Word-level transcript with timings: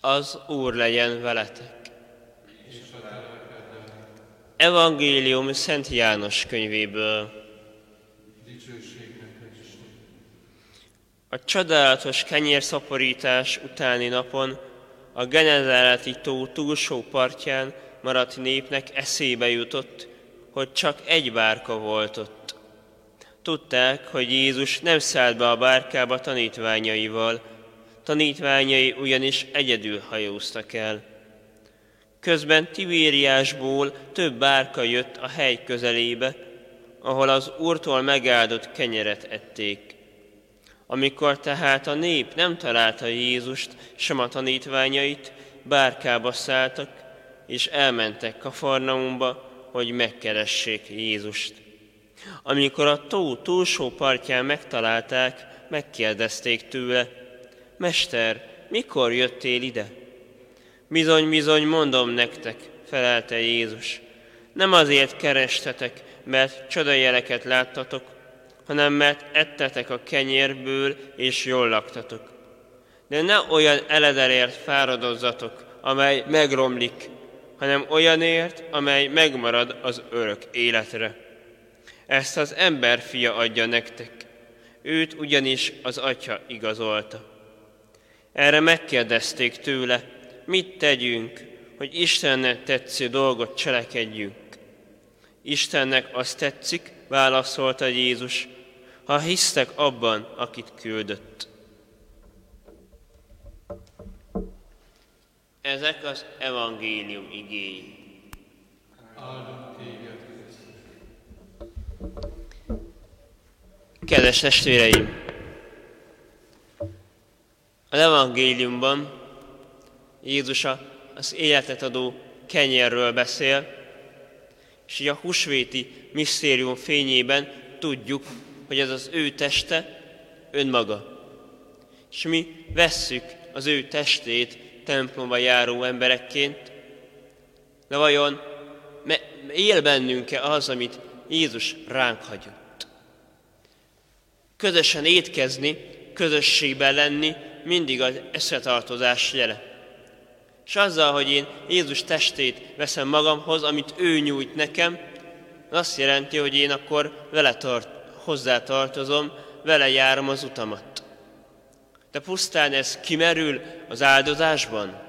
Az 0.00 0.38
Úr 0.46 0.74
legyen 0.74 1.22
veletek. 1.22 1.76
Evangélium 4.56 5.52
Szent 5.52 5.88
János 5.88 6.46
könyvéből. 6.46 7.32
A 11.28 11.44
csodálatos 11.44 12.24
kenyérszaporítás 12.24 13.60
utáni 13.64 14.08
napon 14.08 14.58
a 15.12 15.26
Genezáreti 15.26 16.14
tó 16.22 16.46
túlsó 16.46 17.04
partján 17.10 17.74
maradt 18.02 18.36
népnek 18.36 18.96
eszébe 18.96 19.48
jutott, 19.48 20.08
hogy 20.50 20.72
csak 20.72 20.98
egy 21.04 21.32
bárka 21.32 21.78
volt 21.78 22.16
ott. 22.16 22.54
Tudták, 23.42 24.06
hogy 24.06 24.30
Jézus 24.32 24.80
nem 24.80 24.98
szállt 24.98 25.36
be 25.36 25.50
a 25.50 25.56
bárkába 25.56 26.18
tanítványaival, 26.18 27.57
tanítványai 28.08 28.94
ugyanis 29.00 29.46
egyedül 29.52 30.02
hajóztak 30.08 30.72
el. 30.72 31.02
Közben 32.20 32.72
Tibériásból 32.72 33.92
több 34.12 34.34
bárka 34.34 34.82
jött 34.82 35.16
a 35.16 35.28
hely 35.28 35.64
közelébe, 35.64 36.34
ahol 37.00 37.28
az 37.28 37.52
Úrtól 37.58 38.02
megáldott 38.02 38.72
kenyeret 38.72 39.24
ették. 39.30 39.94
Amikor 40.86 41.40
tehát 41.40 41.86
a 41.86 41.94
nép 41.94 42.34
nem 42.34 42.58
találta 42.58 43.06
Jézust, 43.06 43.70
sem 43.96 44.18
a 44.18 44.28
tanítványait, 44.28 45.32
bárkába 45.62 46.32
szálltak, 46.32 46.90
és 47.46 47.66
elmentek 47.66 48.38
Kafarnaumba, 48.38 49.50
hogy 49.72 49.90
megkeressék 49.90 50.88
Jézust. 50.88 51.54
Amikor 52.42 52.86
a 52.86 53.06
tó 53.06 53.36
túlsó 53.36 53.90
partján 53.90 54.44
megtalálták, 54.44 55.46
megkérdezték 55.68 56.68
tőle, 56.68 57.26
Mester, 57.78 58.48
mikor 58.68 59.12
jöttél 59.12 59.62
ide? 59.62 59.86
Bizony, 60.88 61.28
bizony, 61.28 61.66
mondom 61.66 62.10
nektek, 62.10 62.56
felelte 62.88 63.40
Jézus. 63.40 64.00
Nem 64.52 64.72
azért 64.72 65.16
kerestetek, 65.16 66.02
mert 66.24 66.68
csodajeleket 66.68 67.44
láttatok, 67.44 68.02
hanem 68.66 68.92
mert 68.92 69.36
ettetek 69.36 69.90
a 69.90 70.00
kenyérből, 70.02 70.96
és 71.16 71.44
jól 71.44 71.68
laktatok. 71.68 72.22
De 73.08 73.22
ne 73.22 73.38
olyan 73.50 73.78
eledelért 73.86 74.54
fáradozzatok, 74.54 75.64
amely 75.80 76.24
megromlik, 76.28 77.10
hanem 77.58 77.86
olyanért, 77.88 78.62
amely 78.70 79.06
megmarad 79.06 79.76
az 79.82 80.02
örök 80.10 80.42
életre. 80.52 81.16
Ezt 82.06 82.36
az 82.36 82.54
ember 82.54 83.00
fia 83.00 83.34
adja 83.34 83.66
nektek, 83.66 84.10
őt 84.82 85.14
ugyanis 85.14 85.72
az 85.82 85.98
atya 85.98 86.40
igazolta. 86.46 87.37
Erre 88.38 88.60
megkérdezték 88.60 89.56
tőle, 89.56 90.02
mit 90.44 90.78
tegyünk, 90.78 91.44
hogy 91.76 92.00
Istennek 92.00 92.64
tetsző 92.64 93.08
dolgot 93.08 93.56
cselekedjünk. 93.56 94.34
Istennek 95.42 96.16
azt 96.16 96.38
tetszik, 96.38 96.92
válaszolta 97.08 97.86
Jézus, 97.86 98.48
ha 99.04 99.18
hisztek 99.18 99.70
abban, 99.74 100.22
akit 100.36 100.72
küldött. 100.80 101.48
Ezek 105.60 106.04
az 106.04 106.24
evangélium 106.38 107.28
igéi. 107.32 107.96
Kedves 114.06 114.38
testvéreim! 114.40 115.27
Az 117.90 117.98
evangéliumban 117.98 119.12
Jézus 120.22 120.66
az 121.14 121.34
életet 121.34 121.82
adó 121.82 122.14
kenyerről 122.46 123.12
beszél, 123.12 123.76
és 124.88 124.98
így 124.98 125.08
a 125.08 125.14
husvéti 125.14 126.08
misztérium 126.12 126.74
fényében 126.74 127.52
tudjuk, 127.78 128.26
hogy 128.66 128.78
ez 128.78 128.90
az 128.90 129.10
ő 129.12 129.30
teste 129.30 130.02
önmaga. 130.50 131.26
És 132.12 132.22
mi 132.22 132.64
vesszük 132.74 133.22
az 133.52 133.66
ő 133.66 133.88
testét 133.88 134.58
templomba 134.84 135.36
járó 135.36 135.82
emberekként, 135.82 136.72
de 137.88 137.96
vajon 137.96 138.40
él 139.52 139.82
bennünk-e 139.82 140.42
az, 140.42 140.68
amit 140.68 141.00
Jézus 141.28 141.74
ránk 141.88 142.22
hagyott? 142.22 142.86
Közösen 144.56 145.04
étkezni, 145.04 145.76
közösségben 146.14 146.94
lenni 146.94 147.34
mindig 147.68 148.00
az 148.00 148.20
eszetartozás 148.32 149.32
jele. 149.32 149.62
És 150.66 150.76
azzal, 150.76 151.12
hogy 151.12 151.30
én 151.30 151.46
Jézus 151.68 152.04
testét 152.04 152.60
veszem 152.76 153.08
magamhoz, 153.08 153.62
amit 153.62 153.94
ő 153.96 154.18
nyújt 154.18 154.54
nekem, 154.54 154.98
azt 155.70 155.98
jelenti, 155.98 156.36
hogy 156.36 156.54
én 156.56 156.70
akkor 156.70 157.28
vele 157.30 157.54
tart, 157.54 157.88
hozzá 158.24 158.62
tartozom, 158.62 159.32
vele 159.64 159.88
járom 159.88 160.28
az 160.28 160.44
utamat. 160.44 161.02
De 162.10 162.18
pusztán 162.18 162.72
ez 162.72 163.00
kimerül 163.00 163.60
az 163.88 164.02
áldozásban, 164.02 165.00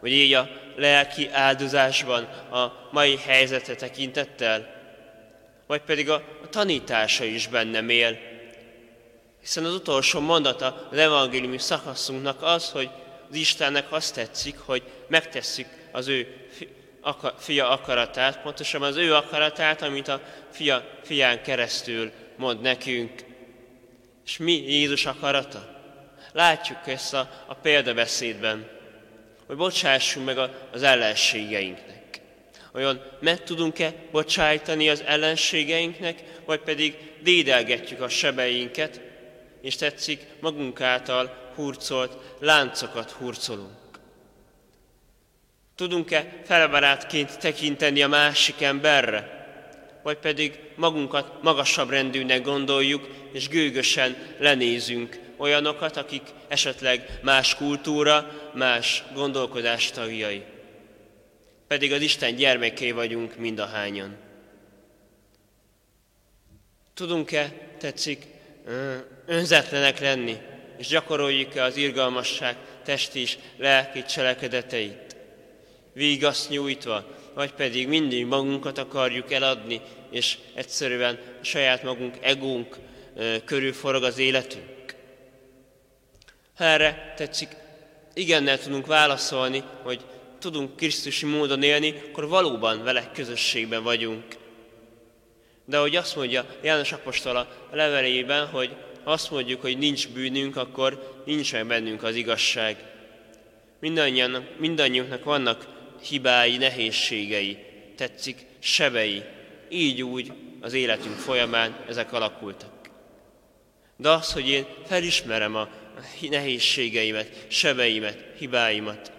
vagy 0.00 0.12
így 0.12 0.32
a 0.32 0.48
lelki 0.76 1.28
áldozásban 1.32 2.22
a 2.50 2.88
mai 2.90 3.16
helyzete 3.16 3.74
tekintettel, 3.74 4.74
vagy 5.66 5.80
pedig 5.80 6.10
a, 6.10 6.14
a 6.42 6.48
tanítása 6.48 7.24
is 7.24 7.46
bennem 7.48 7.88
él. 7.88 8.18
Hiszen 9.46 9.64
az 9.64 9.74
utolsó 9.74 10.20
mondata 10.20 10.88
az 10.90 10.98
evangéliumi 10.98 11.58
szakaszunknak 11.58 12.42
az, 12.42 12.70
hogy 12.70 12.90
az 13.30 13.36
Istennek 13.36 13.92
azt 13.92 14.14
tetszik, 14.14 14.58
hogy 14.58 14.82
megtesszük 15.08 15.66
az 15.92 16.08
ő 16.08 16.48
fia 17.38 17.68
akaratát, 17.68 18.40
pontosan 18.42 18.82
az 18.82 18.96
ő 18.96 19.14
akaratát, 19.14 19.82
amit 19.82 20.08
a 20.08 20.20
fia, 20.50 20.84
fián 21.02 21.42
keresztül 21.42 22.10
mond 22.36 22.60
nekünk. 22.60 23.12
És 24.24 24.36
mi 24.36 24.52
Jézus 24.52 25.06
akarata? 25.06 25.82
Látjuk 26.32 26.78
ezt 26.86 27.14
a, 27.14 27.44
a 27.46 27.54
példabeszédben, 27.54 28.68
hogy 29.46 29.56
bocsássunk 29.56 30.26
meg 30.26 30.38
az 30.72 30.82
ellenségeinknek. 30.82 32.20
Olyan 32.74 33.02
meg 33.20 33.44
tudunk-e 33.44 33.94
bocsájtani 34.10 34.88
az 34.88 35.02
ellenségeinknek, 35.06 36.22
vagy 36.44 36.60
pedig 36.60 36.96
dédelgetjük 37.22 38.00
a 38.00 38.08
sebeinket, 38.08 39.05
és 39.66 39.76
tetszik 39.76 40.26
magunk 40.40 40.80
által 40.80 41.52
hurcolt 41.54 42.16
láncokat 42.38 43.10
hurcolunk. 43.10 43.98
Tudunk-e 45.74 46.40
felbarátként 46.44 47.38
tekinteni 47.38 48.02
a 48.02 48.08
másik 48.08 48.62
emberre? 48.62 49.46
Vagy 50.02 50.16
pedig 50.16 50.58
magunkat 50.76 51.42
magasabb 51.42 51.90
rendűnek 51.90 52.42
gondoljuk, 52.42 53.08
és 53.32 53.48
gőgösen 53.48 54.16
lenézünk 54.38 55.18
olyanokat, 55.36 55.96
akik 55.96 56.22
esetleg 56.48 57.18
más 57.22 57.54
kultúra, 57.54 58.30
más 58.54 59.04
gondolkodás 59.14 59.90
tagjai. 59.90 60.44
Pedig 61.66 61.92
az 61.92 62.00
Isten 62.00 62.34
gyermeké 62.34 62.90
vagyunk 62.90 63.36
mindahányan. 63.36 64.16
Tudunk-e, 66.94 67.52
tetszik, 67.78 68.34
önzetlenek 69.26 70.00
lenni, 70.00 70.36
és 70.78 70.86
gyakoroljuk-e 70.86 71.62
az 71.62 71.76
irgalmasság 71.76 72.56
testi 72.84 73.20
és 73.20 73.38
lelki 73.56 74.02
cselekedeteit? 74.02 75.16
Vígaszt 75.92 76.48
nyújtva, 76.48 77.04
vagy 77.34 77.52
pedig 77.52 77.88
mindig 77.88 78.26
magunkat 78.26 78.78
akarjuk 78.78 79.32
eladni, 79.32 79.80
és 80.10 80.38
egyszerűen 80.54 81.18
a 81.40 81.44
saját 81.44 81.82
magunk, 81.82 82.16
egónk 82.20 82.76
körül 83.44 83.72
forog 83.72 84.02
az 84.02 84.18
életünk? 84.18 84.94
Ha 86.56 86.64
erre 86.64 87.14
tetszik, 87.16 87.48
igennel 88.14 88.58
tudunk 88.58 88.86
válaszolni, 88.86 89.62
hogy 89.82 90.00
tudunk 90.38 90.76
Krisztusi 90.76 91.26
módon 91.26 91.62
élni, 91.62 92.02
akkor 92.08 92.28
valóban 92.28 92.82
vele 92.84 93.10
közösségben 93.14 93.82
vagyunk. 93.82 94.24
De 95.68 95.76
ahogy 95.76 95.96
azt 95.96 96.16
mondja 96.16 96.46
János 96.62 96.92
Apostola 96.92 97.48
a 97.70 97.76
levelében, 97.76 98.46
hogy 98.46 98.76
azt 99.04 99.30
mondjuk, 99.30 99.60
hogy 99.60 99.78
nincs 99.78 100.08
bűnünk, 100.08 100.56
akkor 100.56 101.22
nincs 101.24 101.52
meg 101.52 101.66
bennünk 101.66 102.02
az 102.02 102.14
igazság. 102.14 102.76
Mindannyiunknak, 103.80 104.58
mindannyiunknak 104.58 105.24
vannak 105.24 105.66
hibái, 106.02 106.56
nehézségei, 106.56 107.58
tetszik, 107.96 108.46
sebei. 108.58 109.22
Így 109.68 110.02
úgy 110.02 110.32
az 110.60 110.72
életünk 110.72 111.16
folyamán 111.16 111.84
ezek 111.88 112.12
alakultak. 112.12 112.70
De 113.96 114.08
az, 114.10 114.32
hogy 114.32 114.48
én 114.48 114.66
felismerem 114.86 115.54
a 115.54 115.68
nehézségeimet, 116.30 117.46
sebeimet, 117.48 118.24
hibáimat, 118.38 119.12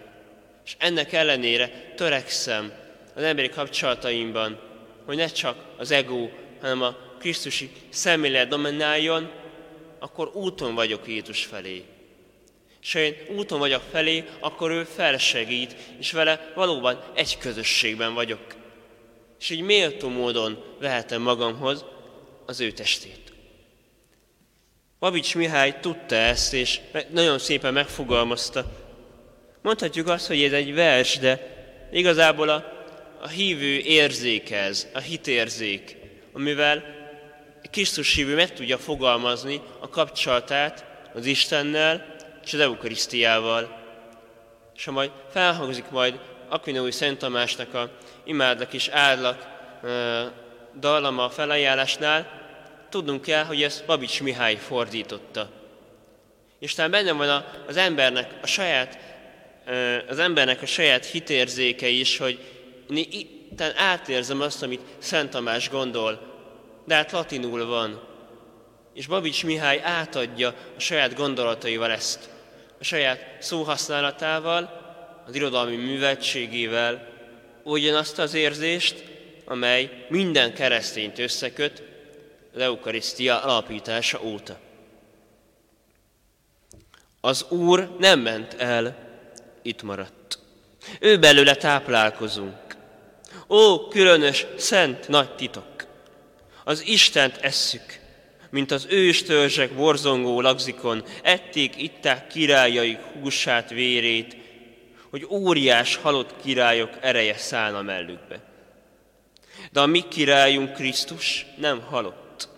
és 0.64 0.76
ennek 0.78 1.12
ellenére 1.12 1.92
törekszem 1.96 2.72
az 3.14 3.22
emberi 3.22 3.48
kapcsolataimban, 3.48 4.67
hogy 5.08 5.16
ne 5.16 5.26
csak 5.26 5.64
az 5.76 5.90
ego, 5.90 6.28
hanem 6.60 6.82
a 6.82 6.96
Krisztusi 7.18 7.70
szemlélet 7.88 8.48
domináljon, 8.48 9.30
akkor 9.98 10.30
úton 10.34 10.74
vagyok 10.74 11.08
Jézus 11.08 11.44
felé. 11.44 11.84
És 12.82 12.92
ha 12.92 12.98
én 12.98 13.14
úton 13.36 13.58
vagyok 13.58 13.82
felé, 13.90 14.24
akkor 14.40 14.70
ő 14.70 14.84
felsegít, 14.84 15.76
és 15.98 16.12
vele 16.12 16.52
valóban 16.54 17.02
egy 17.14 17.38
közösségben 17.38 18.14
vagyok. 18.14 18.40
És 19.40 19.50
így 19.50 19.60
méltó 19.60 20.08
módon 20.08 20.64
vehetem 20.80 21.22
magamhoz 21.22 21.84
az 22.46 22.60
ő 22.60 22.72
testét. 22.72 23.32
Babics 24.98 25.34
Mihály 25.34 25.80
tudta 25.80 26.14
ezt, 26.14 26.54
és 26.54 26.80
nagyon 27.10 27.38
szépen 27.38 27.72
megfogalmazta. 27.72 28.64
Mondhatjuk 29.62 30.08
azt, 30.08 30.26
hogy 30.26 30.42
ez 30.42 30.52
egy 30.52 30.74
vers, 30.74 31.18
de 31.18 31.56
igazából 31.92 32.48
a, 32.48 32.77
a 33.20 33.28
hívő 33.28 33.78
érzékez, 33.78 34.86
a 34.94 34.98
hitérzék, 34.98 35.96
amivel 36.32 36.96
Krisztus 37.70 38.14
hívő 38.14 38.34
meg 38.34 38.52
tudja 38.52 38.78
fogalmazni 38.78 39.60
a 39.80 39.88
kapcsolatát 39.88 40.84
az 41.14 41.26
Istennel 41.26 42.16
és 42.44 42.52
az 42.52 42.60
Eukarisztiával. 42.60 43.76
És 44.76 44.84
ha 44.84 44.90
majd 44.90 45.10
felhangzik 45.30 45.90
majd 45.90 46.18
Aquinói 46.48 46.90
Szent 46.90 47.18
Tamásnak 47.18 47.74
a 47.74 47.90
imádlak 48.24 48.72
és 48.72 48.88
áldlak 48.88 49.46
dallama 50.78 51.24
a 51.24 51.30
felajánlásnál, 51.30 52.46
tudnunk 52.90 53.22
kell, 53.22 53.44
hogy 53.44 53.62
ezt 53.62 53.84
Babics 53.86 54.22
Mihály 54.22 54.56
fordította. 54.56 55.50
És 56.58 56.74
talán 56.74 56.90
benne 56.90 57.12
van 57.12 57.44
az 57.66 57.76
embernek 57.76 58.30
a 58.42 58.46
saját, 58.46 58.98
az 60.08 60.18
embernek 60.18 60.62
a 60.62 60.66
saját 60.66 61.04
hitérzéke 61.04 61.88
is, 61.88 62.18
hogy 62.18 62.38
talán 63.56 63.76
átérzem 63.76 64.40
azt, 64.40 64.62
amit 64.62 64.80
Szent 64.98 65.30
Tamás 65.30 65.70
gondol, 65.70 66.20
de 66.84 66.94
hát 66.94 67.12
latinul 67.12 67.66
van. 67.66 68.02
És 68.94 69.06
Babics 69.06 69.44
Mihály 69.44 69.80
átadja 69.82 70.48
a 70.76 70.80
saját 70.80 71.14
gondolataival 71.14 71.90
ezt, 71.90 72.28
a 72.80 72.84
saját 72.84 73.36
szóhasználatával, 73.40 74.86
az 75.26 75.34
irodalmi 75.34 75.76
műveltségével 75.76 77.08
ugyanazt 77.62 78.18
az 78.18 78.34
érzést, 78.34 79.04
amely 79.44 80.06
minden 80.08 80.54
keresztényt 80.54 81.18
összeköt 81.18 81.82
az 82.54 82.60
Eukarisztia 82.60 83.42
alapítása 83.42 84.20
óta. 84.22 84.58
Az 87.20 87.46
Úr 87.48 87.96
nem 87.98 88.20
ment 88.20 88.54
el, 88.54 88.96
itt 89.62 89.82
maradt. 89.82 90.38
Ő 91.00 91.18
belőle 91.18 91.54
táplálkozunk. 91.54 92.67
Ó, 93.48 93.88
különös, 93.88 94.46
szent, 94.56 95.08
nagy 95.08 95.34
titok! 95.34 95.86
Az 96.64 96.86
Istent 96.86 97.36
esszük, 97.36 97.98
mint 98.50 98.70
az 98.70 98.86
őstörzsek 98.90 99.72
borzongó 99.72 100.40
lagzikon, 100.40 101.04
ették, 101.22 101.82
itták 101.82 102.26
királyaik 102.26 102.98
húsát, 102.98 103.70
vérét, 103.70 104.36
hogy 105.10 105.26
óriás 105.30 105.96
halott 105.96 106.34
királyok 106.42 106.90
ereje 107.00 107.36
szállna 107.36 107.82
mellükbe. 107.82 108.40
De 109.72 109.80
a 109.80 109.86
mi 109.86 110.04
királyunk 110.08 110.72
Krisztus 110.72 111.46
nem 111.56 111.80
halott. 111.80 112.48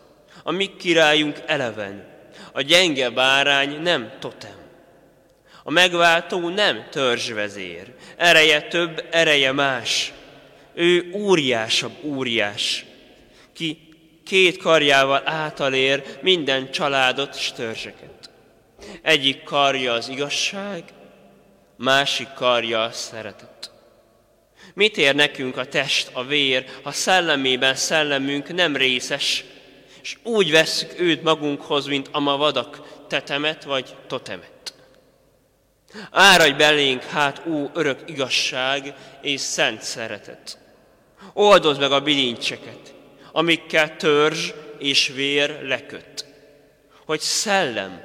A 0.42 0.50
mi 0.50 0.76
királyunk 0.76 1.42
eleven. 1.46 2.08
A 2.52 2.60
gyenge 2.60 3.10
bárány 3.10 3.80
nem 3.82 4.12
totem. 4.18 4.58
A 5.62 5.70
megváltó 5.70 6.48
nem 6.48 6.86
törzsvezér. 6.90 7.94
Ereje 8.16 8.62
több, 8.62 9.06
ereje 9.10 9.52
más. 9.52 10.12
Ő 10.74 11.10
óriásabb 11.14 11.92
óriás, 12.02 12.84
ki 13.52 13.88
két 14.24 14.56
karjával 14.56 15.22
átalér 15.24 16.18
minden 16.22 16.70
családot 16.70 17.34
és 17.34 17.52
törzseket. 17.52 18.30
Egyik 19.02 19.42
karja 19.42 19.92
az 19.92 20.08
igazság, 20.08 20.84
másik 21.76 22.28
karja 22.34 22.82
a 22.82 22.92
szeretet. 22.92 23.70
Mit 24.74 24.96
ér 24.96 25.14
nekünk 25.14 25.56
a 25.56 25.66
test, 25.66 26.10
a 26.12 26.24
vér, 26.24 26.64
ha 26.82 26.92
szellemében 26.92 27.74
szellemünk 27.74 28.54
nem 28.54 28.76
részes, 28.76 29.44
és 30.02 30.16
úgy 30.22 30.50
vesszük 30.50 31.00
őt 31.00 31.22
magunkhoz, 31.22 31.86
mint 31.86 32.08
a 32.12 32.20
ma 32.20 32.36
vadak 32.36 32.82
tetemet 33.08 33.64
vagy 33.64 33.94
totemet. 34.06 34.59
Áradj 36.10 36.56
belénk, 36.56 37.02
hát 37.02 37.42
ó, 37.46 37.70
örök 37.72 38.00
igazság 38.06 38.94
és 39.20 39.40
szent 39.40 39.82
szeretet. 39.82 40.58
Oldozd 41.32 41.80
meg 41.80 41.92
a 41.92 42.00
bilincseket, 42.00 42.94
amikkel 43.32 43.96
törzs 43.96 44.52
és 44.78 45.08
vér 45.08 45.62
leköt, 45.62 46.24
hogy 47.04 47.20
szellem 47.20 48.00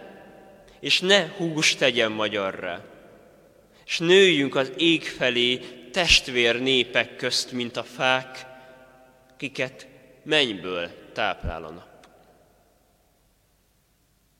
és 0.79 0.99
ne 0.99 1.27
hús 1.37 1.75
tegyen 1.75 2.11
magyarra, 2.11 2.85
és 3.85 3.97
nőjünk 3.97 4.55
az 4.55 4.71
ég 4.77 5.03
felé 5.03 5.57
testvér 5.91 6.61
népek 6.61 7.15
közt, 7.15 7.51
mint 7.51 7.77
a 7.77 7.83
fák, 7.83 8.45
kiket 9.37 9.87
mennyből 10.23 10.89
táplál 11.13 11.63
a 11.63 11.69
nap. 11.69 11.94